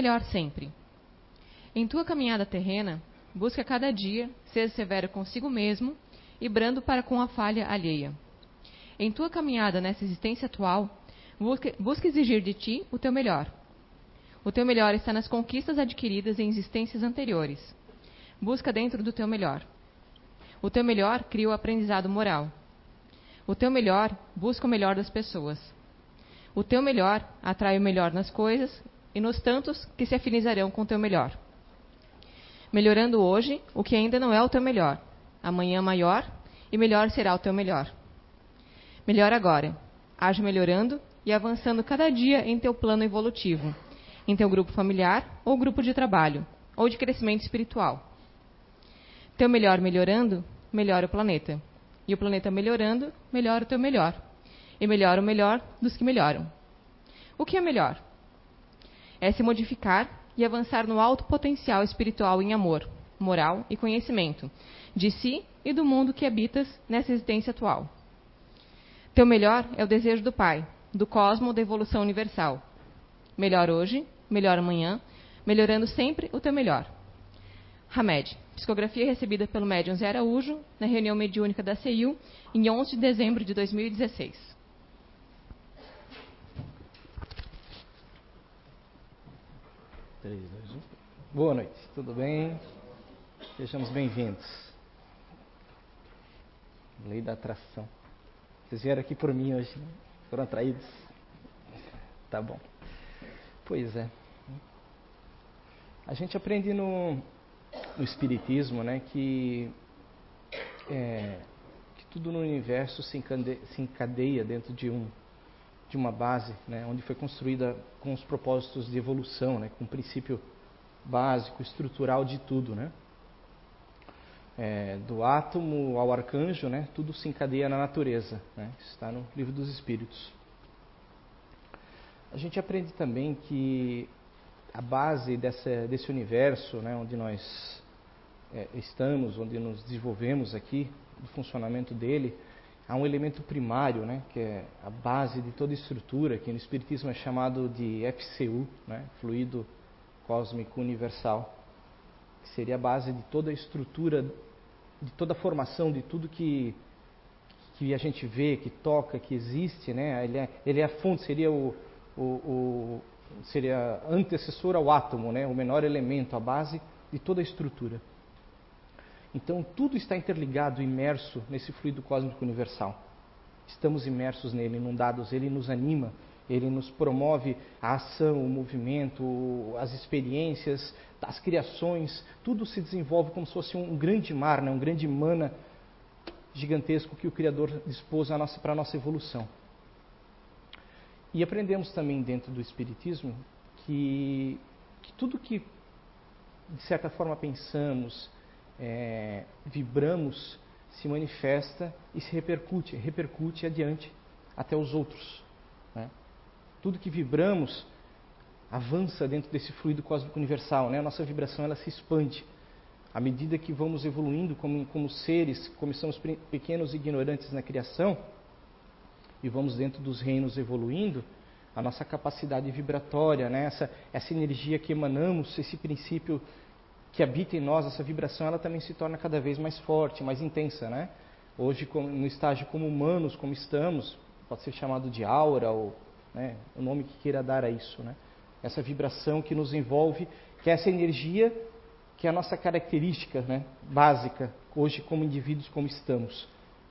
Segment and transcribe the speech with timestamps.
[0.00, 0.72] melhor sempre.
[1.74, 3.02] Em tua caminhada terrena,
[3.34, 5.94] busca cada dia ser severo consigo mesmo
[6.40, 8.10] e brando para com a falha alheia.
[8.98, 10.88] Em tua caminhada nessa existência atual,
[11.38, 13.52] busca, busca exigir de ti o teu melhor.
[14.42, 17.60] O teu melhor está nas conquistas adquiridas em existências anteriores.
[18.40, 19.62] Busca dentro do teu melhor.
[20.62, 22.50] O teu melhor cria o aprendizado moral.
[23.46, 25.60] O teu melhor busca o melhor das pessoas.
[26.54, 28.82] O teu melhor atrai o melhor nas coisas
[29.14, 31.36] e nos tantos que se afinizarão com o teu melhor.
[32.72, 35.00] Melhorando hoje o que ainda não é o teu melhor.
[35.42, 36.24] Amanhã maior
[36.70, 37.90] e melhor será o teu melhor.
[39.06, 39.76] Melhor agora.
[40.18, 43.74] Age melhorando e avançando cada dia em teu plano evolutivo,
[44.28, 46.46] em teu grupo familiar ou grupo de trabalho,
[46.76, 48.06] ou de crescimento espiritual.
[49.36, 51.60] Teu melhor melhorando, melhora o planeta.
[52.06, 54.14] E o planeta melhorando, melhora o teu melhor.
[54.80, 56.50] E melhora o melhor dos que melhoram.
[57.38, 58.00] O que é melhor?
[59.20, 62.88] É se modificar e avançar no alto potencial espiritual em amor,
[63.18, 64.50] moral e conhecimento,
[64.96, 67.88] de si e do mundo que habitas nessa existência atual.
[69.14, 72.62] Teu melhor é o desejo do Pai, do cosmo da evolução universal.
[73.36, 75.00] Melhor hoje, melhor amanhã,
[75.46, 76.86] melhorando sempre o teu melhor.
[77.94, 82.16] Hamed, psicografia recebida pelo médium Zé Araújo na reunião mediúnica da CEIU
[82.54, 84.59] em 11 de dezembro de 2016.
[91.32, 92.60] Boa noite, tudo bem?
[93.56, 94.44] Sejamos bem-vindos.
[97.06, 97.88] Lei da atração.
[98.68, 99.88] Vocês vieram aqui por mim hoje, né?
[100.28, 100.84] foram atraídos?
[102.28, 102.60] Tá bom.
[103.64, 104.10] Pois é.
[106.06, 107.14] A gente aprende no,
[107.96, 109.72] no Espiritismo né, que,
[110.90, 111.40] é,
[111.96, 115.08] que tudo no universo se encadeia, se encadeia dentro de, um,
[115.90, 119.88] de uma base, né, onde foi construída com os propósitos de evolução, né, com o
[119.88, 120.40] princípio
[121.04, 122.74] básico, estrutural de tudo.
[122.74, 122.92] Né?
[124.56, 128.40] É, do átomo ao arcanjo, né, tudo se encadeia na natureza.
[128.56, 130.32] Né, está no livro dos Espíritos.
[132.32, 134.08] A gente aprende também que
[134.72, 137.82] a base dessa, desse universo, né, onde nós
[138.54, 142.36] é, estamos, onde nos desenvolvemos aqui, do funcionamento dele,
[142.90, 147.08] há um elemento primário, né, que é a base de toda estrutura, que no Espiritismo
[147.08, 149.64] é chamado de FCU, né, fluido
[150.26, 151.54] cósmico universal,
[152.42, 154.24] que seria a base de toda a estrutura,
[155.00, 156.74] de toda a formação, de tudo que,
[157.78, 161.22] que a gente vê, que toca, que existe, né, ele é, ele é a fonte,
[161.22, 161.76] seria o,
[162.16, 163.00] o, o
[163.44, 165.46] seria antecessor ao átomo, né?
[165.46, 168.00] o menor elemento, a base de toda a estrutura.
[169.34, 173.00] Então tudo está interligado, imerso nesse fluido cósmico universal.
[173.66, 176.12] Estamos imersos nele, inundados, ele nos anima,
[176.48, 179.22] ele nos promove a ação, o movimento,
[179.78, 180.92] as experiências,
[181.22, 184.70] as criações, tudo se desenvolve como se fosse um grande mar, né?
[184.70, 185.52] um grande mana
[186.52, 188.28] gigantesco que o Criador dispôs
[188.60, 189.46] para a nossa evolução.
[191.32, 193.36] E aprendemos também dentro do Espiritismo
[193.84, 194.58] que,
[195.02, 195.62] que tudo que,
[196.70, 198.28] de certa forma, pensamos,
[198.80, 200.58] é, vibramos,
[200.90, 204.10] se manifesta e se repercute, repercute adiante
[204.56, 205.42] até os outros.
[205.94, 206.10] Né?
[206.82, 207.86] Tudo que vibramos
[208.70, 210.90] avança dentro desse fluido cósmico universal.
[210.90, 210.98] Né?
[210.98, 212.44] A nossa vibração ela se expande.
[213.12, 216.20] À medida que vamos evoluindo como, como seres, começamos
[216.50, 218.16] pequenos e ignorantes na criação,
[219.42, 221.24] e vamos dentro dos reinos evoluindo,
[221.74, 223.64] a nossa capacidade vibratória, né?
[223.64, 226.40] essa, essa energia que emanamos, esse princípio
[227.12, 230.40] que habita em nós, essa vibração, ela também se torna cada vez mais forte, mais
[230.40, 230.88] intensa.
[230.88, 231.08] Né?
[231.58, 234.16] Hoje, no estágio como humanos, como estamos,
[234.48, 235.94] pode ser chamado de aura, ou
[236.34, 238.02] né, o nome que queira dar a isso.
[238.02, 238.14] Né?
[238.62, 240.28] Essa vibração que nos envolve,
[240.62, 241.52] que é essa energia
[242.16, 246.46] que é a nossa característica né, básica, hoje como indivíduos como estamos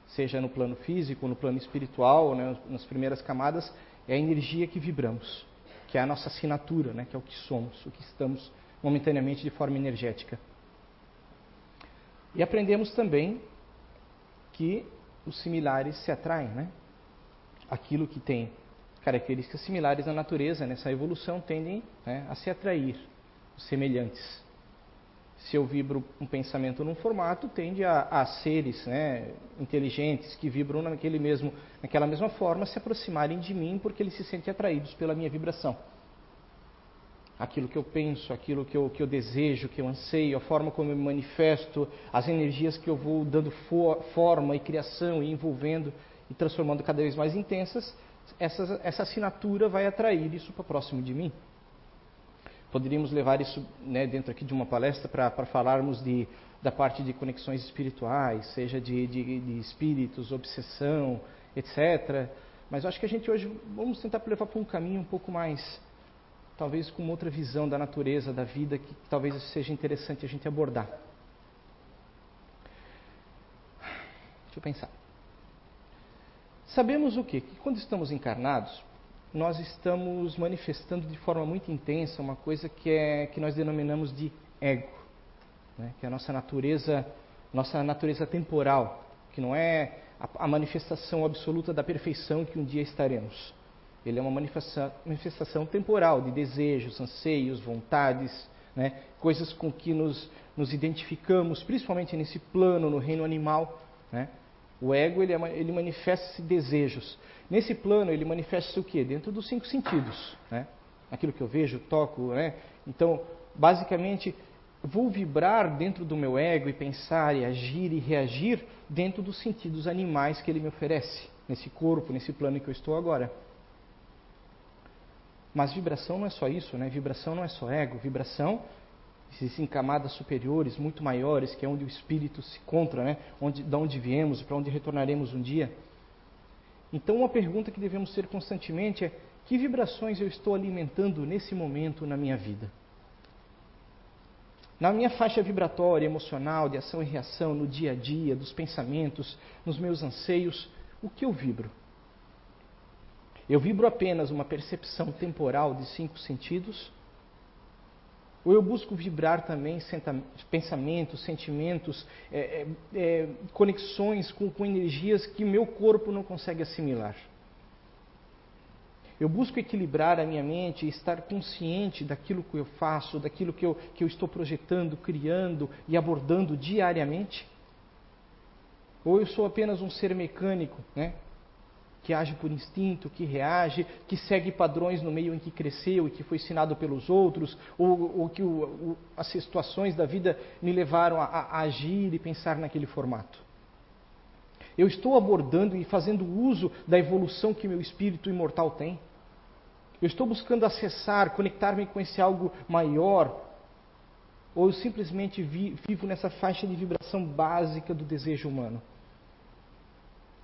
[0.07, 3.71] seja no plano físico, no plano espiritual, né, nas primeiras camadas,
[4.07, 5.45] é a energia que vibramos,
[5.87, 8.51] que é a nossa assinatura, né, que é o que somos, o que estamos
[8.81, 10.39] momentaneamente de forma energética.
[12.35, 13.41] E aprendemos também
[14.53, 14.85] que
[15.25, 16.69] os similares se atraem, né?
[17.69, 18.51] Aquilo que tem
[19.03, 22.99] características similares na natureza, nessa evolução, tendem né, a se atrair,
[23.55, 24.43] os semelhantes
[25.39, 30.81] se eu vibro um pensamento num formato, tende a, a seres né, inteligentes que vibram
[30.81, 35.15] naquele mesmo, naquela mesma forma se aproximarem de mim porque eles se sentem atraídos pela
[35.15, 35.77] minha vibração.
[37.39, 40.69] Aquilo que eu penso, aquilo que eu, que eu desejo, que eu anseio, a forma
[40.71, 45.31] como eu me manifesto, as energias que eu vou dando for, forma e criação e
[45.31, 45.93] envolvendo
[46.29, 47.95] e transformando cada vez mais intensas,
[48.37, 51.31] essa, essa assinatura vai atrair isso para próximo de mim.
[52.71, 56.27] Poderíamos levar isso né, dentro aqui de uma palestra para falarmos de,
[56.61, 61.19] da parte de conexões espirituais, seja de, de, de espíritos, obsessão,
[61.55, 62.29] etc.
[62.69, 65.31] Mas eu acho que a gente hoje vamos tentar levar para um caminho um pouco
[65.31, 65.81] mais,
[66.59, 70.87] talvez com outra visão da natureza, da vida, que talvez seja interessante a gente abordar.
[74.43, 74.89] Deixa eu pensar.
[76.67, 77.39] Sabemos o quê?
[77.39, 78.83] Que quando estamos encarnados,
[79.33, 84.29] nós estamos manifestando de forma muito intensa uma coisa que, é, que nós denominamos de
[84.59, 84.89] ego,
[85.77, 85.93] né?
[85.97, 87.05] que é a nossa natureza,
[87.53, 92.81] nossa natureza temporal, que não é a, a manifestação absoluta da perfeição que um dia
[92.81, 93.57] estaremos.
[94.05, 98.93] Ele é uma manifestação, manifestação temporal de desejos, anseios, vontades, né?
[99.19, 103.81] coisas com que nos, nos identificamos, principalmente nesse plano, no reino animal.
[104.11, 104.29] Né?
[104.81, 107.17] O ego ele, é, ele manifesta desejos.
[107.49, 109.03] Nesse plano ele manifesta o quê?
[109.03, 110.67] Dentro dos cinco sentidos, né?
[111.11, 112.53] Aquilo que eu vejo, toco, né?
[112.87, 113.21] Então,
[113.55, 114.33] basicamente,
[114.83, 119.87] vou vibrar dentro do meu ego e pensar e agir e reagir dentro dos sentidos
[119.87, 123.31] animais que ele me oferece, nesse corpo, nesse plano que eu estou agora.
[125.53, 126.89] Mas vibração não é só isso, né?
[126.89, 128.61] Vibração não é só ego, vibração
[129.33, 133.17] existem camadas superiores, muito maiores, que é onde o espírito se encontra, né?
[133.39, 135.71] onde, de onde viemos, para onde retornaremos um dia.
[136.91, 139.11] Então, uma pergunta que devemos ter constantemente é:
[139.45, 142.71] que vibrações eu estou alimentando nesse momento na minha vida?
[144.79, 149.37] Na minha faixa vibratória, emocional, de ação e reação, no dia a dia, dos pensamentos,
[149.65, 150.69] nos meus anseios,
[151.03, 151.69] o que eu vibro?
[153.49, 156.91] Eu vibro apenas uma percepção temporal de cinco sentidos?
[158.45, 159.79] Ou eu busco vibrar também
[160.49, 167.15] pensamentos, sentimentos, é, é, é, conexões com, com energias que meu corpo não consegue assimilar.
[169.19, 173.65] Eu busco equilibrar a minha mente e estar consciente daquilo que eu faço, daquilo que
[173.65, 177.45] eu, que eu estou projetando, criando e abordando diariamente?
[179.03, 181.13] Ou eu sou apenas um ser mecânico, né?
[182.03, 186.11] Que age por instinto, que reage, que segue padrões no meio em que cresceu e
[186.11, 190.71] que foi ensinado pelos outros, ou, ou que o, o, as situações da vida me
[190.71, 193.39] levaram a, a agir e pensar naquele formato.
[194.77, 198.97] Eu estou abordando e fazendo uso da evolução que meu espírito imortal tem.
[200.01, 203.49] Eu estou buscando acessar, conectar-me com esse algo maior,
[204.55, 208.81] ou eu simplesmente vivo nessa faixa de vibração básica do desejo humano.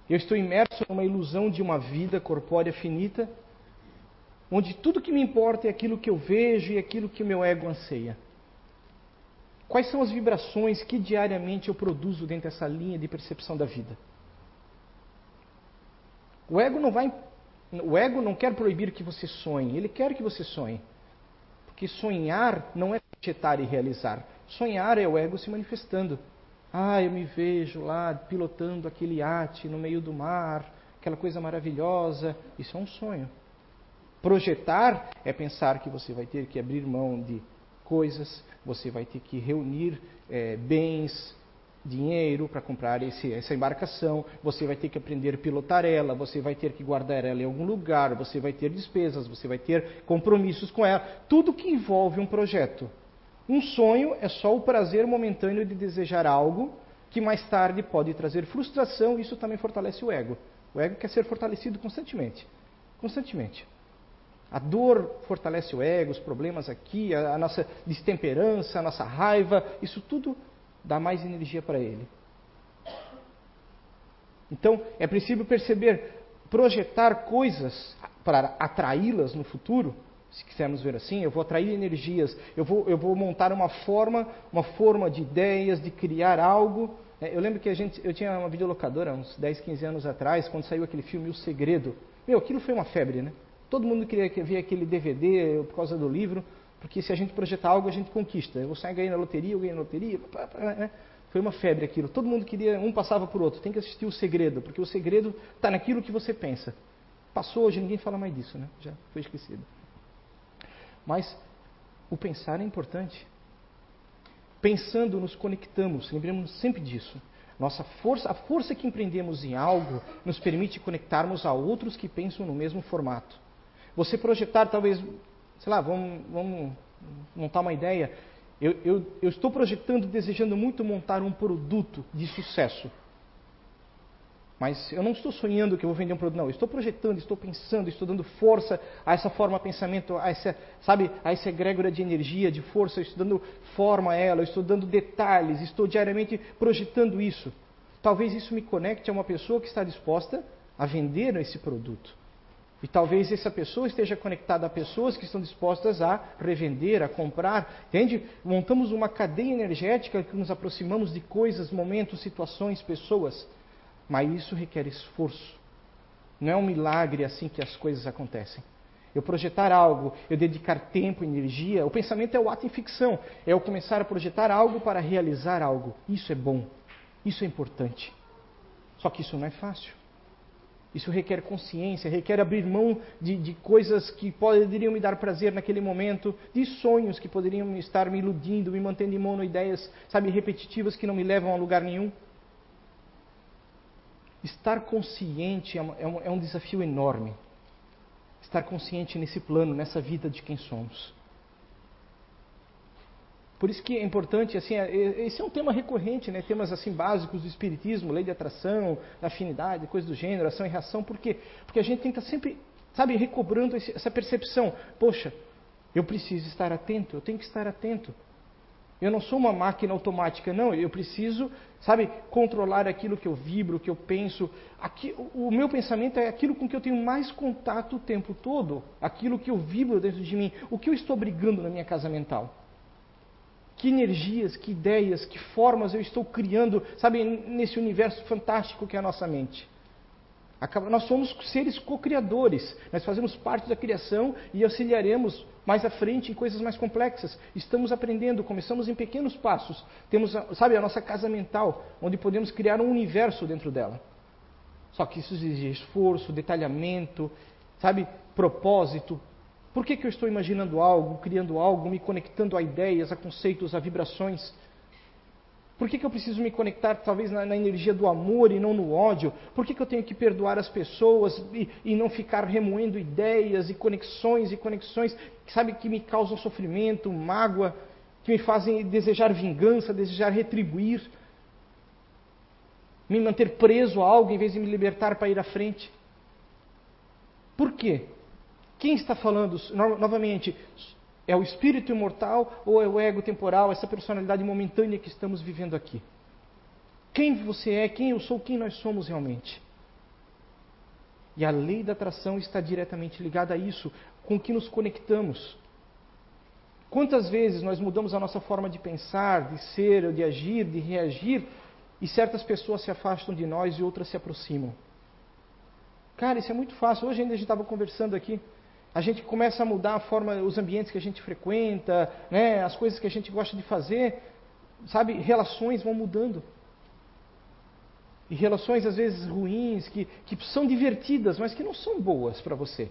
[0.09, 3.29] Eu estou imerso numa ilusão de uma vida corpórea finita,
[4.51, 7.43] onde tudo que me importa é aquilo que eu vejo e aquilo que o meu
[7.43, 8.15] ego anseia.
[9.67, 13.97] Quais são as vibrações que diariamente eu produzo dentro dessa linha de percepção da vida?
[16.47, 17.11] O ego não vai
[17.71, 20.79] o ego não quer proibir que você sonhe, ele quer que você sonhe.
[21.65, 24.23] Porque sonhar não é projetar e realizar.
[24.47, 26.19] Sonhar é o ego se manifestando.
[26.77, 30.69] Ah, eu me vejo lá pilotando aquele iate no meio do mar,
[30.99, 32.35] aquela coisa maravilhosa.
[32.59, 33.29] Isso é um sonho.
[34.21, 37.41] Projetar é pensar que você vai ter que abrir mão de
[37.85, 41.33] coisas, você vai ter que reunir é, bens,
[41.85, 46.41] dinheiro para comprar esse, essa embarcação, você vai ter que aprender a pilotar ela, você
[46.41, 50.03] vai ter que guardar ela em algum lugar, você vai ter despesas, você vai ter
[50.05, 50.99] compromissos com ela.
[51.29, 52.89] Tudo que envolve um projeto.
[53.47, 56.73] Um sonho é só o prazer momentâneo de desejar algo
[57.11, 60.37] que mais tarde pode trazer frustração, isso também fortalece o ego.
[60.73, 62.45] O ego quer ser fortalecido constantemente.
[62.99, 63.65] Constantemente.
[64.51, 69.63] A dor fortalece o ego, os problemas aqui, a, a nossa destemperança, a nossa raiva,
[69.81, 70.35] isso tudo
[70.83, 72.07] dá mais energia para ele.
[74.51, 79.95] Então, é preciso perceber, projetar coisas para atraí-las no futuro
[80.35, 84.27] se quisermos ver assim, eu vou atrair energias, eu vou, eu vou montar uma forma,
[84.51, 86.93] uma forma de ideias, de criar algo.
[87.21, 90.49] É, eu lembro que a gente, eu tinha uma videolocadora uns 10, 15 anos atrás,
[90.49, 91.95] quando saiu aquele filme O Segredo.
[92.27, 93.31] Meu, aquilo foi uma febre, né?
[93.69, 96.43] Todo mundo queria ver aquele DVD por causa do livro,
[96.81, 98.59] porque se a gente projetar algo, a gente conquista.
[98.59, 100.19] Eu saio ganhando na loteria, eu na loteria,
[100.77, 100.91] né?
[101.29, 102.09] Foi uma febre aquilo.
[102.09, 103.61] Todo mundo queria, um passava por outro.
[103.61, 106.75] Tem que assistir O Segredo, porque o segredo está naquilo que você pensa.
[107.33, 108.67] Passou hoje, ninguém fala mais disso, né?
[108.81, 109.61] Já foi esquecido.
[111.05, 111.37] Mas
[112.09, 113.27] o pensar é importante.
[114.61, 117.21] Pensando, nos conectamos, lembremos sempre disso.
[117.59, 122.45] Nossa força, a força que empreendemos em algo nos permite conectarmos a outros que pensam
[122.45, 123.39] no mesmo formato.
[123.95, 124.99] Você projetar, talvez,
[125.59, 126.73] sei lá, vamos, vamos
[127.35, 128.11] montar uma ideia.
[128.59, 132.91] Eu, eu, eu estou projetando, desejando muito montar um produto de sucesso.
[134.59, 136.45] Mas eu não estou sonhando que eu vou vender um produto, não.
[136.45, 140.55] Eu estou projetando, estou pensando, estou dando força a essa forma de pensamento, a essa,
[140.81, 143.41] sabe, a essa egrégora de energia, de força, eu estou dando
[143.75, 147.51] forma a ela, eu estou dando detalhes, estou diariamente projetando isso.
[148.01, 150.43] Talvez isso me conecte a uma pessoa que está disposta
[150.77, 152.15] a vender esse produto.
[152.83, 157.87] E talvez essa pessoa esteja conectada a pessoas que estão dispostas a revender, a comprar.
[157.87, 158.23] Entende?
[158.43, 163.47] Montamos uma cadeia energética que nos aproximamos de coisas, momentos, situações, pessoas.
[164.07, 165.59] Mas isso requer esforço.
[166.39, 168.63] Não é um milagre assim que as coisas acontecem.
[169.13, 171.85] Eu projetar algo, eu dedicar tempo, energia.
[171.85, 173.17] O pensamento é o ato em ficção.
[173.47, 175.95] É eu começar a projetar algo para realizar algo.
[176.07, 176.67] Isso é bom.
[177.25, 178.13] Isso é importante.
[178.97, 179.93] Só que isso não é fácil.
[180.93, 185.81] Isso requer consciência, requer abrir mão de, de, coisas que poderiam me dar prazer naquele
[185.81, 191.05] momento, de sonhos que poderiam estar me iludindo, me mantendo em monoideias, sabe, repetitivas que
[191.05, 192.09] não me levam a lugar nenhum.
[194.45, 197.33] Estar consciente é, é um, é um desafio enorme.
[198.43, 201.13] Estar consciente nesse plano, nessa vida de quem somos.
[203.57, 206.43] Por isso que é importante, assim, é, esse é um tema recorrente, né?
[206.43, 211.03] temas assim básicos do espiritismo, lei de atração, afinidade, coisas do gênero, ação e reação.
[211.03, 211.37] Por quê?
[211.65, 212.55] Porque a gente tem que estar sempre,
[212.93, 214.73] sabe, recobrando essa percepção.
[214.99, 215.33] Poxa,
[215.95, 218.13] eu preciso estar atento, eu tenho que estar atento.
[219.05, 220.73] Eu não sou uma máquina automática, não.
[220.73, 224.49] Eu preciso, sabe, controlar aquilo que eu vibro, que eu penso.
[224.81, 228.81] Aqui, o meu pensamento é aquilo com que eu tenho mais contato o tempo todo.
[228.99, 230.51] Aquilo que eu vibro dentro de mim.
[230.71, 232.55] O que eu estou brigando na minha casa mental?
[233.77, 238.99] Que energias, que ideias, que formas eu estou criando, sabe, nesse universo fantástico que é
[238.99, 239.69] a nossa mente.
[240.89, 246.35] Nós somos seres co-criadores, nós fazemos parte da criação e auxiliaremos mais à frente em
[246.35, 247.37] coisas mais complexas.
[247.55, 249.83] Estamos aprendendo, começamos em pequenos passos.
[250.09, 253.99] Temos, sabe, a nossa casa mental, onde podemos criar um universo dentro dela.
[254.93, 257.29] Só que isso exige esforço, detalhamento,
[257.79, 259.19] sabe, propósito.
[259.73, 263.75] Por que, que eu estou imaginando algo, criando algo, me conectando a ideias, a conceitos,
[263.75, 264.53] a vibrações?
[265.77, 268.73] Por que, que eu preciso me conectar talvez na, na, energia do amor e não
[268.73, 269.33] no ódio?
[269.53, 273.69] Por que, que eu tenho que perdoar as pessoas e, e, não ficar remoendo ideias
[273.69, 275.13] e conexões e conexões
[275.45, 277.75] que sabe que me causam sofrimento, mágoa,
[278.23, 281.01] que me fazem desejar vingança, desejar retribuir,
[283.09, 285.91] me manter preso a algo em vez de me libertar para ir à frente?
[287.57, 288.05] Por quê?
[288.79, 290.55] Quem está falando novamente?
[291.27, 295.75] É o espírito imortal ou é o ego temporal, essa personalidade momentânea que estamos vivendo
[295.75, 296.01] aqui?
[297.13, 299.61] Quem você é, quem eu sou, quem nós somos realmente?
[301.37, 303.91] E a lei da atração está diretamente ligada a isso,
[304.23, 305.57] com que nos conectamos.
[306.89, 311.45] Quantas vezes nós mudamos a nossa forma de pensar, de ser, de agir, de reagir,
[312.01, 314.73] e certas pessoas se afastam de nós e outras se aproximam?
[316.15, 317.07] Cara, isso é muito fácil.
[317.07, 318.39] Hoje ainda a gente estava conversando aqui
[318.95, 322.77] a gente começa a mudar a forma, os ambientes que a gente frequenta, né, as
[322.77, 324.23] coisas que a gente gosta de fazer,
[324.87, 325.11] sabe?
[325.11, 326.41] Relações vão mudando.
[328.29, 332.55] E relações às vezes ruins, que, que são divertidas, mas que não são boas para
[332.55, 332.89] você.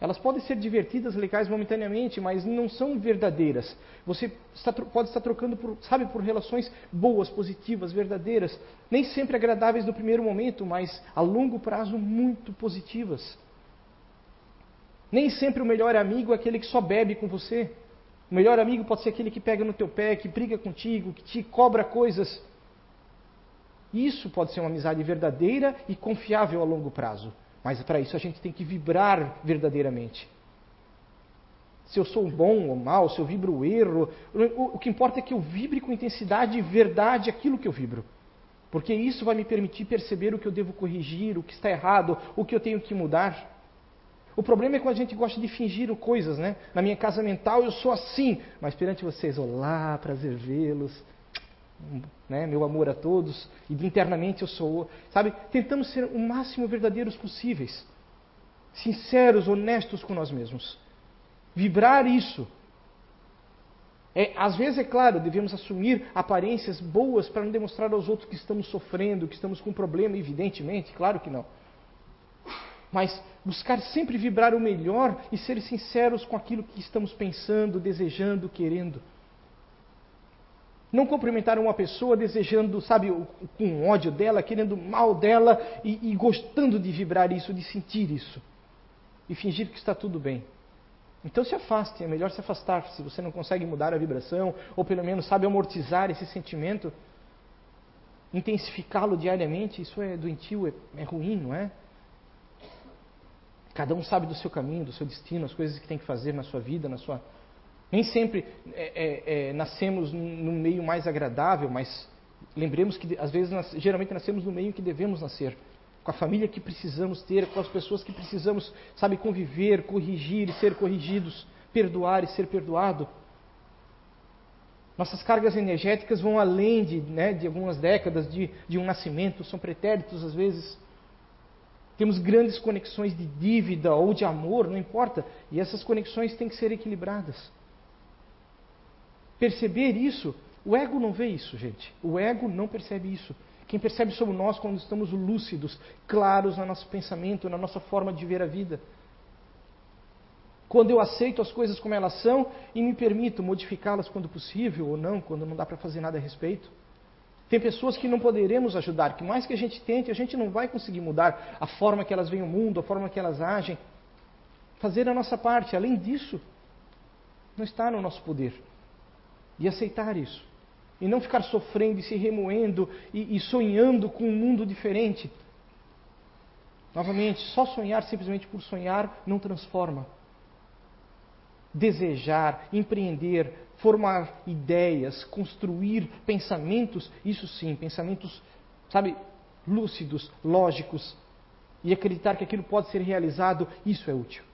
[0.00, 3.76] Elas podem ser divertidas, legais momentaneamente, mas não são verdadeiras.
[4.06, 8.58] Você está, pode estar trocando, por, sabe, por relações boas, positivas, verdadeiras.
[8.88, 13.36] Nem sempre agradáveis no primeiro momento, mas a longo prazo muito positivas.
[15.10, 17.70] Nem sempre o melhor amigo é aquele que só bebe com você.
[18.30, 21.22] O melhor amigo pode ser aquele que pega no teu pé, que briga contigo, que
[21.22, 22.40] te cobra coisas.
[23.92, 27.32] Isso pode ser uma amizade verdadeira e confiável a longo prazo.
[27.62, 30.28] Mas para isso a gente tem que vibrar verdadeiramente.
[31.86, 35.18] Se eu sou bom ou mal, se eu vibro o erro, o, o que importa
[35.18, 38.04] é que eu vibre com intensidade e verdade aquilo que eu vibro.
[38.70, 42.16] Porque isso vai me permitir perceber o que eu devo corrigir, o que está errado,
[42.36, 43.59] o que eu tenho que mudar.
[44.36, 46.56] O problema é quando a gente gosta de fingir coisas, né?
[46.74, 51.02] Na minha casa mental eu sou assim, mas perante vocês, olá, prazer vê-los,
[52.28, 52.46] né?
[52.46, 55.32] Meu amor a todos, e internamente eu sou, sabe?
[55.50, 57.84] Tentamos ser o máximo verdadeiros possíveis,
[58.72, 60.78] sinceros, honestos com nós mesmos.
[61.54, 62.46] Vibrar isso.
[64.14, 68.34] É, às vezes, é claro, devemos assumir aparências boas para não demonstrar aos outros que
[68.34, 71.44] estamos sofrendo, que estamos com um problema, evidentemente, claro que não
[72.92, 78.48] mas buscar sempre vibrar o melhor e ser sinceros com aquilo que estamos pensando, desejando,
[78.48, 79.00] querendo.
[80.92, 83.12] Não cumprimentar uma pessoa desejando, sabe,
[83.56, 88.42] com ódio dela, querendo mal dela e, e gostando de vibrar isso, de sentir isso.
[89.28, 90.42] E fingir que está tudo bem.
[91.24, 94.84] Então se afaste, é melhor se afastar se você não consegue mudar a vibração, ou
[94.84, 96.92] pelo menos sabe amortizar esse sentimento.
[98.32, 101.70] intensificá-lo diariamente, isso é doentio, é, é ruim, não é?
[103.74, 106.32] Cada um sabe do seu caminho, do seu destino, as coisas que tem que fazer
[106.32, 107.20] na sua vida, na sua.
[107.90, 112.08] Nem sempre é, é, é, nascemos no meio mais agradável, mas
[112.56, 113.70] lembremos que às vezes, nas...
[113.72, 115.56] geralmente nascemos no meio que devemos nascer,
[116.02, 120.52] com a família que precisamos ter, com as pessoas que precisamos, sabe, conviver, corrigir e
[120.54, 123.08] ser corrigidos, perdoar e ser perdoado.
[124.98, 129.58] Nossas cargas energéticas vão além de, né, de algumas décadas de, de um nascimento, são
[129.58, 130.78] pretéritos às vezes.
[132.00, 136.56] Temos grandes conexões de dívida ou de amor, não importa, e essas conexões têm que
[136.56, 137.36] ser equilibradas.
[139.38, 141.92] Perceber isso, o ego não vê isso, gente.
[142.02, 143.36] O ego não percebe isso.
[143.68, 148.24] Quem percebe somos nós quando estamos lúcidos, claros no nosso pensamento, na nossa forma de
[148.24, 148.80] ver a vida.
[150.70, 154.96] Quando eu aceito as coisas como elas são e me permito modificá-las quando possível ou
[154.96, 156.70] não, quando não dá para fazer nada a respeito.
[157.50, 160.50] Tem pessoas que não poderemos ajudar, que mais que a gente tente, a gente não
[160.50, 163.76] vai conseguir mudar a forma que elas veem o mundo, a forma que elas agem.
[164.78, 166.40] Fazer a nossa parte, além disso,
[167.56, 168.54] não está no nosso poder.
[169.58, 170.44] E aceitar isso.
[171.00, 175.28] E não ficar sofrendo e se remoendo e, e sonhando com um mundo diferente.
[176.94, 180.06] Novamente, só sonhar simplesmente por sonhar não transforma
[181.72, 188.42] desejar, empreender, formar ideias, construir pensamentos, isso sim, pensamentos,
[188.90, 189.16] sabe,
[189.66, 191.16] lúcidos, lógicos,
[191.82, 194.44] e acreditar que aquilo pode ser realizado, isso é útil.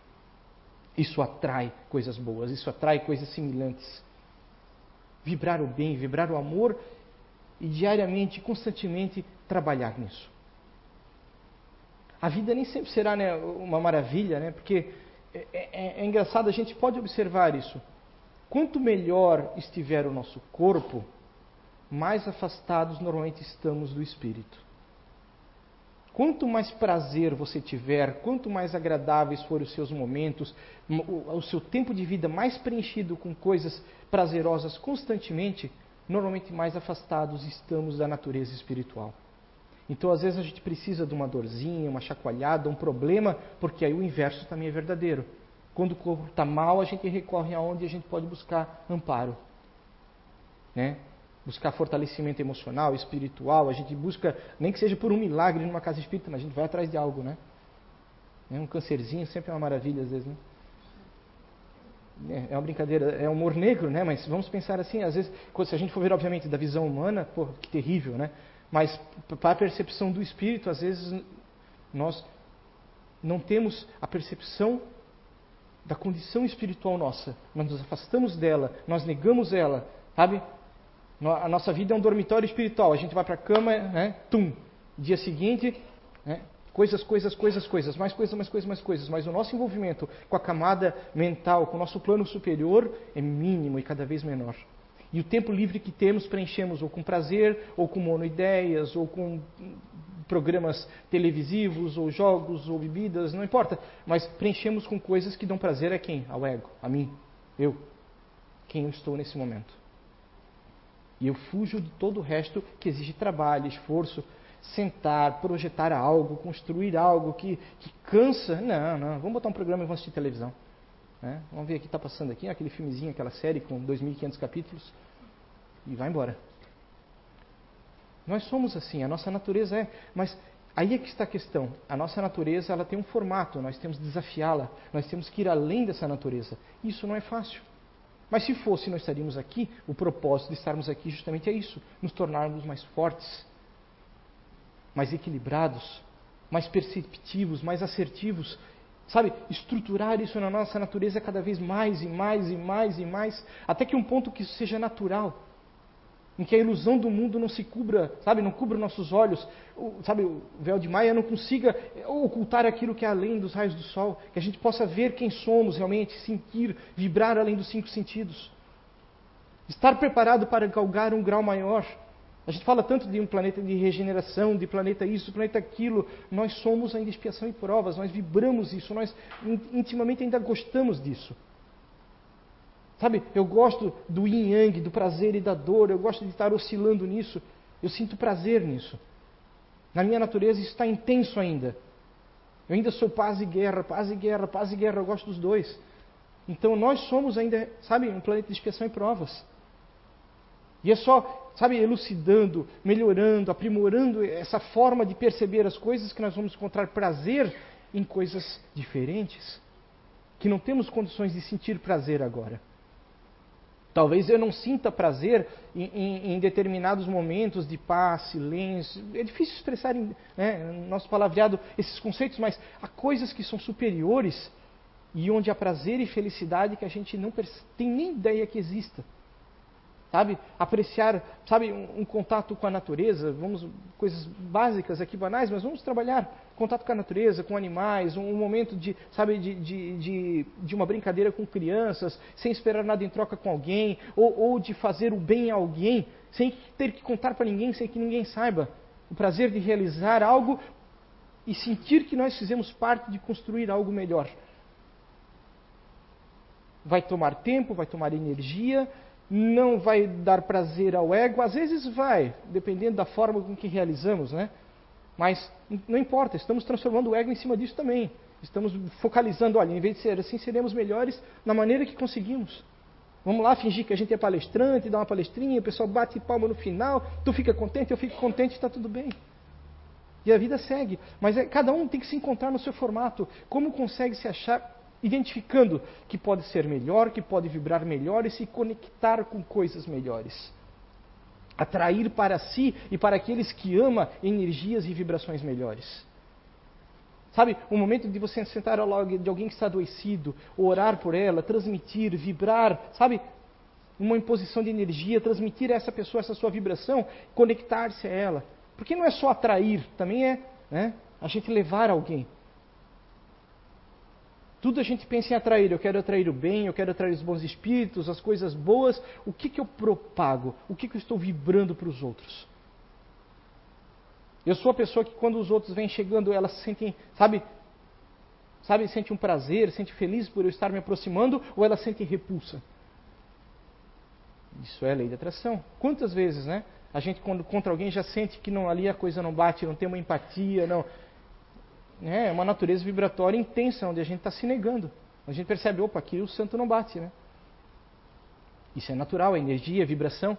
[0.97, 4.03] Isso atrai coisas boas, isso atrai coisas semelhantes.
[5.25, 6.79] Vibrar o bem, vibrar o amor
[7.61, 10.31] e diariamente, constantemente trabalhar nisso.
[12.23, 14.51] A vida nem sempre será né, uma maravilha, né?
[14.51, 14.91] Porque
[15.53, 17.81] é, é, é engraçado, a gente pode observar isso.
[18.49, 21.05] Quanto melhor estiver o nosso corpo,
[21.91, 24.65] mais afastados normalmente estamos do espírito.
[26.13, 30.55] Quanto mais prazer você tiver, quanto mais agradáveis forem os seus momentos,
[30.89, 35.71] o seu tempo de vida mais preenchido com coisas prazerosas constantemente,
[36.09, 39.13] normalmente mais afastados estamos da natureza espiritual.
[39.89, 43.95] Então, às vezes, a gente precisa de uma dorzinha, uma chacoalhada, um problema, porque aí
[43.95, 45.25] o inverso também é verdadeiro.
[45.75, 49.37] Quando o corpo está mal, a gente recorre aonde a gente pode buscar amparo.
[50.75, 50.97] Né?
[51.45, 56.01] Buscar fortalecimento emocional, espiritual, a gente busca, nem que seja por um milagre numa casa
[56.01, 57.37] espírita, mas a gente vai atrás de algo, né?
[58.51, 58.59] né?
[58.59, 60.35] Um cancerzinho sempre é uma maravilha, às vezes, né?
[62.31, 64.03] É, é uma brincadeira, é humor negro, né?
[64.03, 65.31] Mas vamos pensar assim, às vezes,
[65.65, 68.31] se a gente for ver, obviamente, da visão humana, pô, que terrível, né?
[68.71, 68.99] Mas
[69.41, 71.23] para a percepção do espírito, às vezes
[71.93, 72.25] nós
[73.23, 74.81] não temos a percepção
[75.85, 77.37] da condição espiritual nossa.
[77.55, 80.43] Nós nos afastamos dela, nós negamos ela, sabe?
[81.21, 82.93] A nossa vida é um dormitório espiritual.
[82.93, 84.17] A gente vai para a cama, né?
[84.31, 84.53] Tum.
[84.99, 85.81] Dia seguinte,
[86.25, 86.41] né?
[86.77, 89.09] coisas, coisas, coisas, coisas, mais coisas, mais coisas, mais coisas.
[89.09, 93.79] Mas o nosso envolvimento com a camada mental, com o nosso plano superior, é mínimo
[93.79, 94.55] e cada vez menor.
[95.13, 99.41] E o tempo livre que temos preenchemos ou com prazer, ou com monoideias, ou com
[100.27, 103.79] programas televisivos, ou jogos, ou bebidas, não importa.
[104.07, 106.27] Mas preenchemos com coisas que dão prazer a quem?
[106.29, 107.13] Ao ego, a mim,
[107.59, 107.77] eu.
[108.69, 109.73] Quem eu estou nesse momento.
[111.21, 114.23] E eu fujo de todo o resto que exige trabalho, esforço,
[114.75, 118.61] sentar, projetar algo, construir algo que, que cansa.
[118.61, 120.53] Não, não, vamos botar um programa e vamos assistir televisão.
[121.23, 121.43] Né?
[121.51, 124.93] Vamos ver o que está passando aqui, aquele filmezinho, aquela série com 2.500 capítulos
[125.87, 126.37] e vai embora.
[128.27, 130.37] Nós somos assim, a nossa natureza é, mas
[130.75, 131.73] aí é que está a questão.
[131.89, 135.49] A nossa natureza ela tem um formato, nós temos que desafiá-la, nós temos que ir
[135.49, 136.59] além dessa natureza.
[136.83, 137.61] Isso não é fácil.
[138.29, 142.11] Mas se fosse, nós estaríamos aqui, o propósito de estarmos aqui justamente é isso, nos
[142.11, 143.47] tornarmos mais fortes,
[144.93, 146.03] mais equilibrados,
[146.51, 148.59] mais perceptivos, mais assertivos,
[149.09, 153.47] sabe, estruturar isso na nossa natureza cada vez mais e mais e mais e mais,
[153.67, 155.47] até que um ponto que isso seja natural
[156.39, 159.95] em que a ilusão do mundo não se cubra, sabe, não cubra nossos olhos, o,
[160.03, 161.75] sabe, o véu de Maia não consiga
[162.07, 165.31] ocultar aquilo que é além dos raios do sol, que a gente possa ver quem
[165.31, 168.51] somos realmente, sentir, vibrar além dos cinco sentidos.
[169.69, 171.85] Estar preparado para galgar um grau maior.
[172.47, 176.07] A gente fala tanto de um planeta de regeneração, de planeta isso, planeta aquilo.
[176.31, 179.15] Nós somos ainda expiação e provas, nós vibramos isso, nós
[179.73, 181.35] intimamente ainda gostamos disso.
[182.99, 186.53] Sabe, eu gosto do yin yang, do prazer e da dor, eu gosto de estar
[186.53, 187.43] oscilando nisso.
[187.83, 188.99] Eu sinto prazer nisso.
[189.93, 191.77] Na minha natureza isso está intenso ainda.
[192.69, 195.39] Eu ainda sou paz e guerra, paz e guerra, paz e guerra, eu gosto dos
[195.39, 195.79] dois.
[196.49, 199.45] Então nós somos ainda, sabe, um planeta de expiação e provas.
[200.85, 206.35] E é só sabe, elucidando, melhorando, aprimorando essa forma de perceber as coisas que nós
[206.37, 207.55] vamos encontrar prazer
[207.93, 209.61] em coisas diferentes,
[210.39, 212.61] que não temos condições de sentir prazer agora.
[213.95, 219.03] Talvez eu não sinta prazer em, em, em, determinados momentos de paz, silêncio.
[219.15, 224.53] É difícil expressar né, nosso palavreado esses conceitos, mas há coisas que são superiores
[225.15, 227.33] e onde há prazer e felicidade que a gente não
[227.79, 229.03] tem nem ideia que exista
[230.11, 230.39] sabe?
[230.59, 233.67] Apreciar, sabe, um, um, contato com a natureza, vamos,
[233.99, 238.37] coisas básicas aqui, banais, mas vamos trabalhar contato com a natureza, com animais, um, um
[238.37, 243.09] momento de, sabe, de, de, de, de, uma brincadeira com crianças, sem esperar nada em
[243.09, 247.35] troca com alguém, ou, ou de fazer o bem a alguém, sem ter que contar
[247.35, 248.69] para ninguém, sem que ninguém saiba.
[249.11, 250.59] O prazer de realizar algo
[251.47, 254.29] e sentir que nós fizemos parte de construir algo melhor.
[256.85, 258.89] Vai tomar tempo, vai tomar energia,
[259.29, 264.33] não vai dar prazer ao ego, às vezes vai, dependendo da forma com que realizamos,
[264.33, 264.51] né?
[265.19, 265.51] Mas
[265.89, 268.11] não importa, estamos transformando o ego em cima disso também.
[268.43, 272.63] Estamos focalizando, olha, em vez de ser assim, seremos melhores na maneira que conseguimos.
[273.25, 276.47] Vamos lá fingir que a gente é palestrante, dá uma palestrinha, o pessoal bate palma
[276.47, 279.09] no final, tu fica contente, eu fico contente, está tudo bem.
[280.25, 280.99] E a vida segue.
[281.21, 283.27] Mas é, cada um tem que se encontrar no seu formato.
[283.49, 288.47] Como consegue se achar identificando que pode ser melhor, que pode vibrar melhor e se
[288.47, 290.53] conectar com coisas melhores.
[291.57, 296.07] Atrair para si e para aqueles que ama energias e vibrações melhores.
[297.33, 301.15] Sabe, o momento de você sentar ao lado de alguém que está adoecido, orar por
[301.15, 303.21] ela, transmitir, vibrar, sabe,
[303.99, 308.45] uma imposição de energia, transmitir a essa pessoa essa sua vibração, conectar-se a ela.
[308.77, 312.27] Porque não é só atrair, também é né, a gente levar alguém.
[314.67, 315.71] Tudo a gente pensa em atrair.
[315.71, 319.01] Eu quero atrair o bem, eu quero atrair os bons espíritos, as coisas boas.
[319.25, 320.57] O que, que eu propago?
[320.69, 322.49] O que, que eu estou vibrando para os outros?
[324.45, 327.45] Eu sou a pessoa que quando os outros vêm chegando, elas sentem, sabe,
[328.63, 332.61] sabe, sente um prazer, sente feliz por eu estar me aproximando, ou elas sentem repulsa?
[334.65, 335.63] Isso é lei da atração.
[335.79, 336.65] Quantas vezes, né?
[336.93, 339.77] A gente quando contra alguém já sente que não ali a coisa não bate, não
[339.77, 340.85] tem uma empatia, não
[342.01, 344.91] né, é uma natureza vibratória intensa, onde a gente está se negando.
[345.27, 347.11] A gente percebe, opa, aqui o santo não bate, né?
[348.75, 350.37] Isso é natural, é energia, é vibração.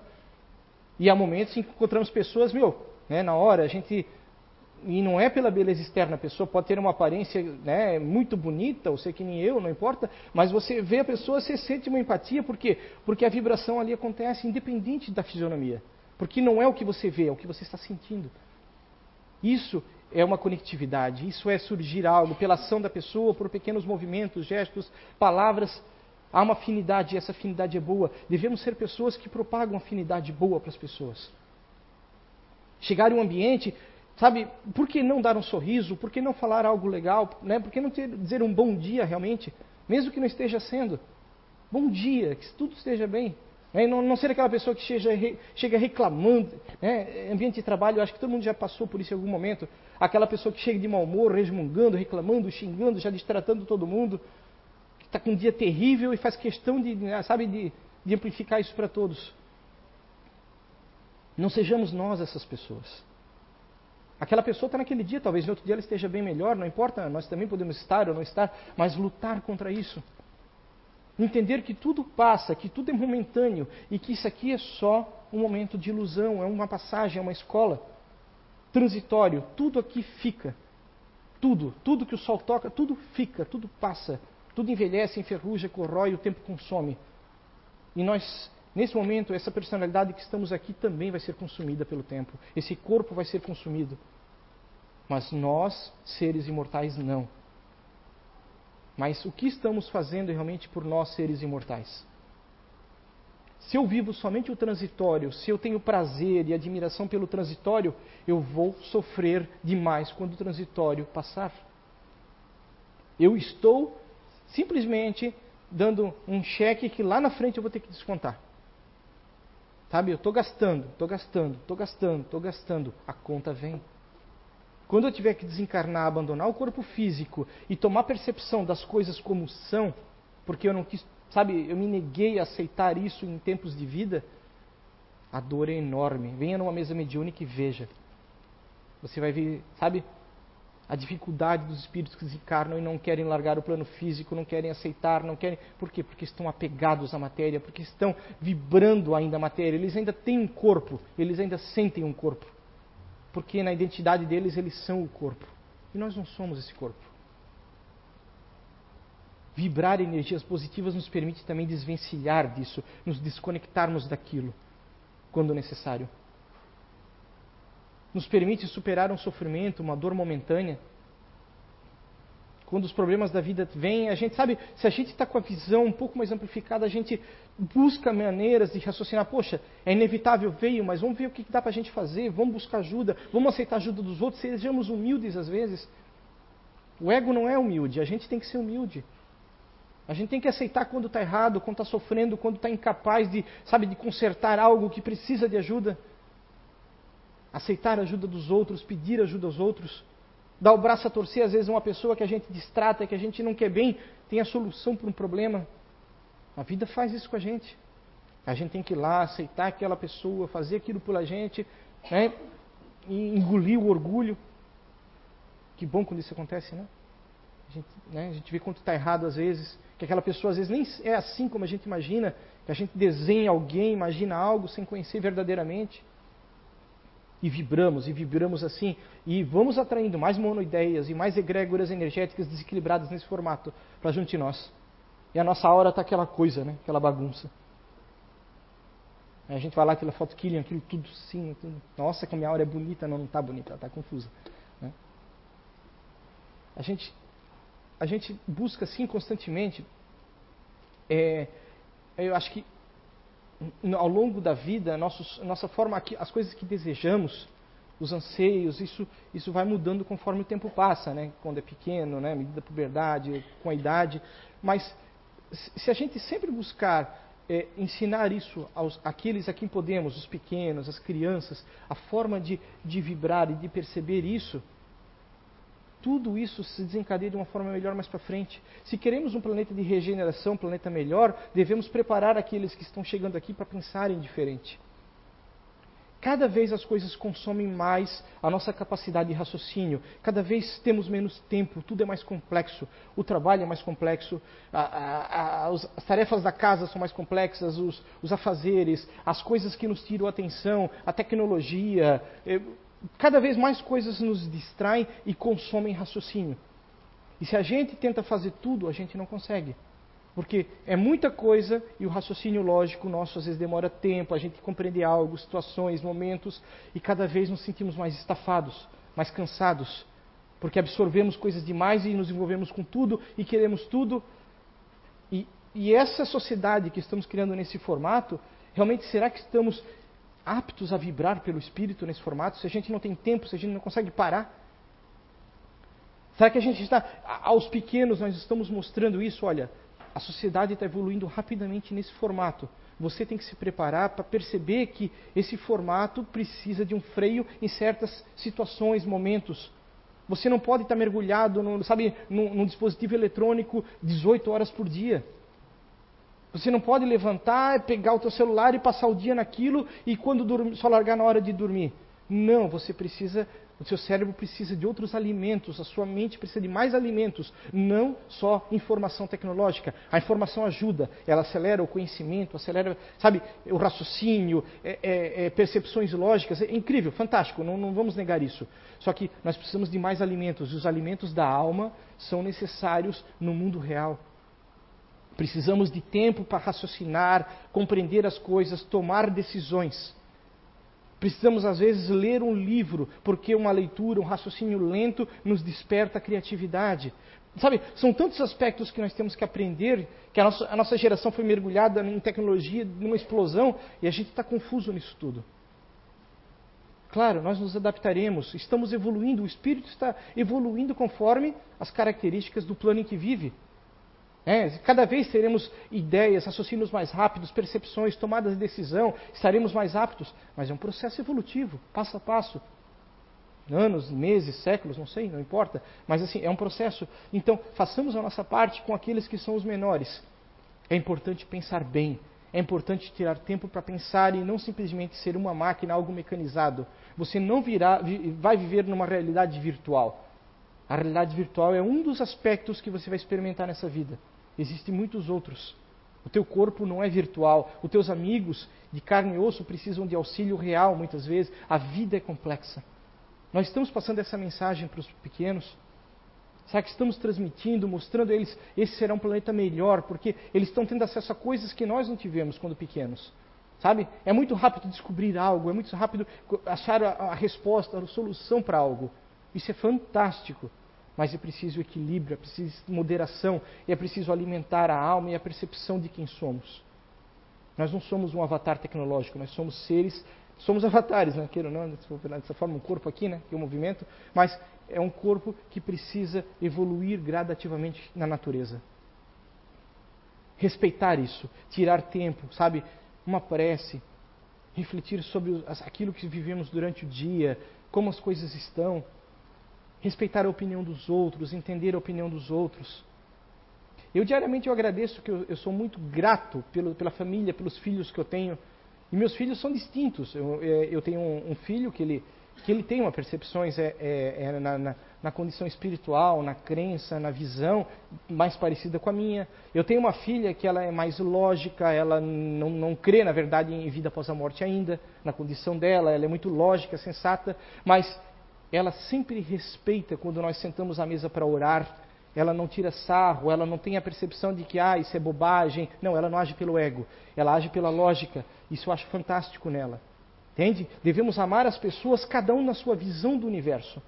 [0.99, 4.05] E há momentos em que encontramos pessoas, meu, né, na hora, a gente.
[4.85, 8.91] E não é pela beleza externa, a pessoa pode ter uma aparência né, muito bonita,
[8.91, 11.99] ou ser que nem eu, não importa, mas você vê a pessoa, você sente uma
[11.99, 12.77] empatia, por quê?
[13.03, 15.81] Porque a vibração ali acontece independente da fisionomia.
[16.15, 18.29] Porque não é o que você vê, é o que você está sentindo.
[19.41, 24.45] Isso é uma conectividade, isso é surgir algo pela ação da pessoa, por pequenos movimentos,
[24.45, 24.89] gestos,
[25.19, 25.81] palavras.
[26.31, 28.11] Há uma afinidade e essa afinidade é boa.
[28.29, 31.31] Devemos ser pessoas que propagam afinidade boa para as pessoas.
[32.79, 33.73] Chegar em um ambiente,
[34.17, 35.95] sabe, por que não dar um sorriso?
[35.95, 37.39] Por que não falar algo legal?
[37.41, 37.59] Né?
[37.59, 39.53] Por que não ter, dizer um bom dia realmente?
[39.87, 40.99] Mesmo que não esteja sendo.
[41.71, 43.35] Bom dia, que tudo esteja bem.
[43.73, 43.87] Né?
[43.87, 46.59] Não, não ser aquela pessoa que chega, chega reclamando.
[46.81, 47.29] Né?
[47.31, 49.67] Ambiente de trabalho, acho que todo mundo já passou por isso em algum momento.
[49.99, 54.19] Aquela pessoa que chega de mau humor, resmungando, reclamando, xingando, já distratando todo mundo.
[54.99, 57.71] Que está com um dia terrível e faz questão de, né, sabe, de,
[58.05, 59.33] de amplificar isso para todos.
[61.37, 63.05] Não sejamos nós essas pessoas.
[64.19, 67.07] Aquela pessoa está naquele dia, talvez no outro dia ela esteja bem melhor, não importa,
[67.07, 70.03] nós também podemos estar ou não estar, mas lutar contra isso.
[71.19, 75.39] Entender que tudo passa, que tudo é momentâneo e que isso aqui é só um
[75.39, 77.81] momento de ilusão, é uma passagem, é uma escola.
[78.71, 80.55] Transitório, tudo aqui fica.
[81.41, 84.19] Tudo, tudo que o sol toca, tudo fica, tudo passa.
[84.53, 86.97] Tudo envelhece, enferruja, corrói, o tempo consome.
[87.95, 92.33] E nós, nesse momento, essa personalidade que estamos aqui também vai ser consumida pelo tempo.
[92.55, 93.97] Esse corpo vai ser consumido.
[95.09, 97.27] Mas nós, seres imortais, não.
[98.97, 102.05] Mas o que estamos fazendo realmente por nós, seres imortais?
[103.59, 107.93] Se eu vivo somente o transitório, se eu tenho prazer e admiração pelo transitório,
[108.27, 111.53] eu vou sofrer demais quando o transitório passar.
[113.19, 113.99] Eu estou
[114.47, 115.35] simplesmente
[115.69, 118.39] dando um cheque que lá na frente eu vou ter que descontar.
[119.89, 122.93] Sabe, eu estou gastando, estou gastando, estou gastando, estou gastando.
[123.05, 123.81] A conta vem.
[124.87, 129.47] Quando eu tiver que desencarnar, abandonar o corpo físico e tomar percepção das coisas como
[129.47, 129.93] são,
[130.45, 134.23] porque eu não quis, sabe, eu me neguei a aceitar isso em tempos de vida,
[135.31, 136.33] a dor é enorme.
[136.37, 137.89] Venha numa mesa mediúnica e veja.
[139.01, 140.03] Você vai ver, sabe,
[140.87, 144.71] a dificuldade dos espíritos que desencarnam e não querem largar o plano físico, não querem
[144.71, 145.59] aceitar, não querem.
[145.77, 146.01] Por quê?
[146.01, 149.75] Porque estão apegados à matéria, porque estão vibrando ainda a matéria.
[149.75, 152.45] Eles ainda têm um corpo, eles ainda sentem um corpo.
[153.37, 155.45] Porque na identidade deles eles são o corpo.
[155.93, 156.97] E nós não somos esse corpo.
[159.55, 164.55] Vibrar energias positivas nos permite também desvencilhar disso, nos desconectarmos daquilo
[165.31, 166.09] quando necessário
[168.11, 170.79] nos permite superar um sofrimento, uma dor momentânea.
[172.67, 175.41] Quando os problemas da vida vêm, a gente sabe, se a gente está com a
[175.41, 177.19] visão um pouco mais amplificada, a gente
[177.57, 179.25] busca maneiras de raciocinar.
[179.25, 182.53] Poxa, é inevitável, veio, mas vamos ver o que dá para a gente fazer, vamos
[182.53, 185.87] buscar ajuda, vamos aceitar a ajuda dos outros, sejamos humildes às vezes.
[186.99, 189.01] O ego não é humilde, a gente tem que ser humilde.
[190.05, 193.45] A gente tem que aceitar quando está errado, quando está sofrendo, quando está incapaz de,
[193.63, 195.97] sabe, de consertar algo que precisa de ajuda
[197.51, 200.03] aceitar a ajuda dos outros, pedir ajuda aos outros,
[200.59, 203.17] dar o braço a torcer, às vezes uma pessoa que a gente distrata, que a
[203.17, 203.97] gente não quer bem,
[204.29, 205.67] tem a solução para um problema.
[206.55, 207.77] A vida faz isso com a gente.
[208.45, 211.65] A gente tem que ir lá, aceitar aquela pessoa, fazer aquilo por a gente,
[212.09, 212.33] né?
[213.07, 214.37] E engolir o orgulho.
[215.75, 216.85] Que bom quando isso acontece, né?
[217.69, 218.29] A gente, né?
[218.29, 221.13] a gente vê quanto está errado às vezes, que aquela pessoa às vezes nem é
[221.13, 222.33] assim como a gente imagina,
[222.65, 226.01] que a gente desenha alguém, imagina algo sem conhecer verdadeiramente
[227.41, 228.95] e vibramos, e vibramos assim,
[229.25, 233.71] e vamos atraindo mais monoideias e mais egrégoras energéticas desequilibradas nesse formato
[234.01, 234.71] para junto de nós.
[235.35, 236.75] E a nossa aura está aquela coisa, né?
[236.81, 237.49] aquela bagunça.
[239.47, 241.79] Aí a gente vai lá, aquela foto Killian, aquilo tudo sim, tudo.
[241.97, 244.29] nossa, como minha aura é bonita, não, não está bonita, ela está confusa.
[244.81, 244.91] Né?
[246.75, 247.13] A, gente,
[247.99, 249.85] a gente busca assim constantemente,
[251.09, 251.47] é,
[252.17, 252.65] eu acho que
[253.95, 257.47] ao longo da vida, nossos, nossa forma, as coisas que desejamos,
[257.99, 261.31] os anseios, isso, isso vai mudando conforme o tempo passa, né?
[261.41, 262.35] quando é pequeno, né?
[262.35, 264.21] medida da puberdade, com a idade.
[264.61, 264.95] Mas
[265.51, 270.87] se a gente sempre buscar é, ensinar isso aos aqueles a quem podemos, os pequenos,
[270.87, 274.61] as crianças, a forma de, de vibrar e de perceber isso,
[276.07, 278.63] tudo isso se desencadeia de uma forma melhor mais para frente.
[278.85, 283.35] Se queremos um planeta de regeneração, um planeta melhor, devemos preparar aqueles que estão chegando
[283.35, 284.79] aqui para pensarem diferente.
[286.21, 291.41] Cada vez as coisas consomem mais a nossa capacidade de raciocínio, cada vez temos menos
[291.49, 294.41] tempo, tudo é mais complexo, o trabalho é mais complexo,
[294.71, 299.75] a, a, a, as tarefas da casa são mais complexas, os, os afazeres, as coisas
[299.75, 302.61] que nos tiram a atenção, a tecnologia, eh,
[303.17, 306.57] cada vez mais coisas nos distraem e consomem raciocínio.
[307.39, 309.75] E se a gente tenta fazer tudo, a gente não consegue.
[310.33, 314.61] Porque é muita coisa e o raciocínio lógico nosso às vezes demora tempo, a gente
[314.61, 316.61] compreende algo, situações, momentos,
[316.93, 320.05] e cada vez nos sentimos mais estafados, mais cansados,
[320.59, 324.21] porque absorvemos coisas demais e nos envolvemos com tudo e queremos tudo.
[325.31, 328.39] E, e essa sociedade que estamos criando nesse formato,
[328.75, 329.83] realmente será que estamos
[330.47, 333.59] aptos a vibrar pelo Espírito nesse formato, se a gente não tem tempo, se a
[333.59, 334.57] gente não consegue parar?
[336.37, 337.03] Será que a gente está,
[337.43, 339.45] aos pequenos, nós estamos mostrando isso?
[339.45, 339.69] Olha,
[340.15, 342.69] a sociedade está evoluindo rapidamente nesse formato.
[342.99, 347.67] Você tem que se preparar para perceber que esse formato precisa de um freio em
[347.67, 349.71] certas situações, momentos.
[350.29, 355.25] Você não pode estar mergulhado, no, sabe, num, num dispositivo eletrônico 18 horas por dia.
[356.53, 360.45] Você não pode levantar, pegar o teu celular e passar o dia naquilo e quando
[360.45, 361.93] dormir, só largar na hora de dormir.
[362.29, 363.47] Não, você precisa,
[363.79, 368.17] o seu cérebro precisa de outros alimentos, a sua mente precisa de mais alimentos, não
[368.27, 369.93] só informação tecnológica.
[370.11, 376.11] A informação ajuda, ela acelera o conhecimento, acelera, sabe, o raciocínio, é, é, é, percepções
[376.11, 376.61] lógicas.
[376.61, 378.67] É incrível, fantástico, não, não vamos negar isso.
[378.99, 383.53] Só que nós precisamos de mais alimentos e os alimentos da alma são necessários no
[383.53, 384.19] mundo real.
[385.37, 390.15] Precisamos de tempo para raciocinar, compreender as coisas, tomar decisões.
[391.19, 396.21] Precisamos, às vezes, ler um livro, porque uma leitura, um raciocínio lento nos desperta a
[396.21, 397.13] criatividade.
[397.57, 401.31] Sabe, são tantos aspectos que nós temos que aprender, que a nossa, a nossa geração
[401.31, 405.43] foi mergulhada em tecnologia, numa explosão, e a gente está confuso nisso tudo.
[407.11, 412.99] Claro, nós nos adaptaremos, estamos evoluindo, o espírito está evoluindo conforme as características do plano
[412.99, 413.53] em que vive.
[414.47, 420.33] É, cada vez teremos ideias, raciocínios mais rápidos, percepções, tomadas de decisão, estaremos mais aptos,
[420.55, 422.61] mas é um processo evolutivo, passo a passo.
[423.69, 427.05] Anos, meses, séculos, não sei, não importa, mas assim, é um processo.
[427.33, 430.23] Então, façamos a nossa parte com aqueles que são os menores.
[430.89, 432.17] É importante pensar bem,
[432.53, 436.87] é importante tirar tempo para pensar e não simplesmente ser uma máquina, algo mecanizado.
[437.17, 437.99] Você não virá,
[438.39, 440.25] vai viver numa realidade virtual.
[440.87, 444.17] A realidade virtual é um dos aspectos que você vai experimentar nessa vida.
[444.57, 445.75] Existem muitos outros.
[446.25, 447.71] O teu corpo não é virtual.
[447.81, 451.51] Os teus amigos de carne e osso precisam de auxílio real muitas vezes.
[451.69, 452.83] A vida é complexa.
[453.53, 455.77] Nós estamos passando essa mensagem para os pequenos.
[456.67, 460.85] Será que estamos transmitindo, mostrando a eles esse será um planeta melhor, porque eles estão
[460.85, 463.31] tendo acesso a coisas que nós não tivemos quando pequenos?
[463.79, 464.07] Sabe?
[464.25, 466.27] É muito rápido descobrir algo, é muito rápido
[466.65, 469.09] achar a, a resposta, a solução para algo.
[469.55, 470.69] Isso é fantástico.
[471.17, 475.39] Mas é preciso equilíbrio, é preciso moderação, e é preciso alimentar a alma e a
[475.39, 476.83] percepção de quem somos.
[477.75, 480.23] Nós não somos um avatar tecnológico, nós somos seres,
[480.59, 481.49] somos avatares, né?
[481.51, 483.41] Queira não, dessa forma, um corpo aqui, né?
[483.49, 488.81] Que é um movimento, mas é um corpo que precisa evoluir gradativamente na natureza.
[490.55, 492.83] Respeitar isso, tirar tempo, sabe?
[493.25, 494.01] Uma prece,
[494.73, 497.59] refletir sobre aquilo que vivemos durante o dia,
[497.91, 499.03] como as coisas estão,
[500.07, 503.05] respeitar a opinião dos outros, entender a opinião dos outros.
[504.15, 508.09] Eu diariamente eu agradeço que eu, eu sou muito grato pelo, pela família, pelos filhos
[508.09, 508.57] que eu tenho.
[509.11, 510.33] E meus filhos são distintos.
[510.33, 512.23] Eu, é, eu tenho um, um, filho que ele,
[512.63, 517.19] que ele tem uma percepções é, é, é na, na, na, condição espiritual, na crença,
[517.19, 517.85] na visão
[518.29, 519.47] mais parecida com a minha.
[519.75, 523.73] Eu tenho uma filha que ela é mais lógica, ela não, não crê, na verdade,
[523.73, 528.07] em vida após a morte ainda, na condição dela, ela é muito lógica, sensata, mas
[528.71, 531.97] ela sempre respeita quando nós sentamos à mesa para orar.
[532.35, 535.89] Ela não tira sarro, ela não tem a percepção de que ah, isso é bobagem.
[536.01, 538.45] Não, ela não age pelo ego, ela age pela lógica.
[538.69, 539.99] Isso eu acho fantástico nela.
[540.53, 540.87] Entende?
[541.03, 544.01] Devemos amar as pessoas, cada um na sua visão do universo.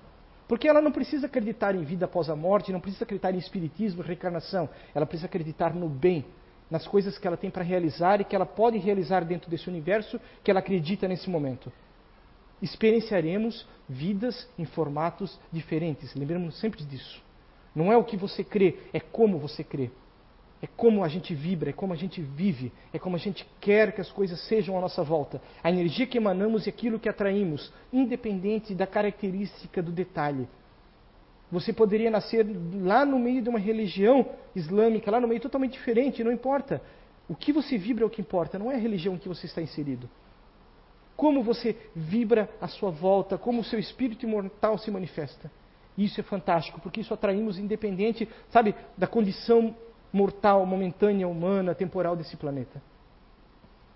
[0.48, 4.02] Porque ela não precisa acreditar em vida após a morte, não precisa acreditar em espiritismo,
[4.02, 4.68] reencarnação.
[4.94, 6.26] Ela precisa acreditar no bem,
[6.70, 10.20] nas coisas que ela tem para realizar e que ela pode realizar dentro desse universo
[10.44, 11.72] que ela acredita nesse momento
[12.62, 16.14] experienciaremos vidas em formatos diferentes.
[16.16, 17.22] Lembremos sempre disso.
[17.74, 19.90] Não é o que você crê, é como você crê.
[20.62, 23.94] É como a gente vibra, é como a gente vive, é como a gente quer
[23.94, 25.42] que as coisas sejam à nossa volta.
[25.64, 30.50] A energia que emanamos e aquilo que atraímos, independente da característica do detalhe.
[31.50, 32.46] Você poderia nascer
[32.82, 36.82] lá no meio de uma religião islâmica, lá no meio totalmente diferente, não importa.
[37.28, 39.46] O que você vibra é o que importa, não é a religião em que você
[39.46, 40.10] está inserido
[41.20, 45.52] como você vibra à sua volta, como o seu espírito imortal se manifesta.
[45.98, 49.76] Isso é fantástico, porque isso atraímos independente, sabe, da condição
[50.14, 52.82] mortal, momentânea, humana, temporal desse planeta.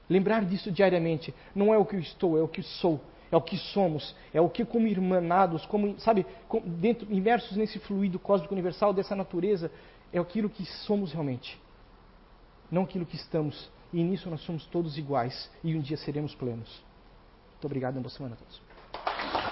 [0.10, 1.34] Lembrar disso diariamente.
[1.56, 3.00] Não é o que eu estou, é o que sou,
[3.32, 6.26] é o que somos, é o que como irmanados, como, sabe,
[6.66, 9.72] dentro, imersos nesse fluido cósmico universal dessa natureza,
[10.12, 11.58] é aquilo que somos realmente.
[12.70, 13.72] Não aquilo que estamos.
[13.94, 16.84] E nisso nós somos todos iguais e um dia seremos plenos.
[17.64, 19.43] Muito obrigado e uma boa semana a todos.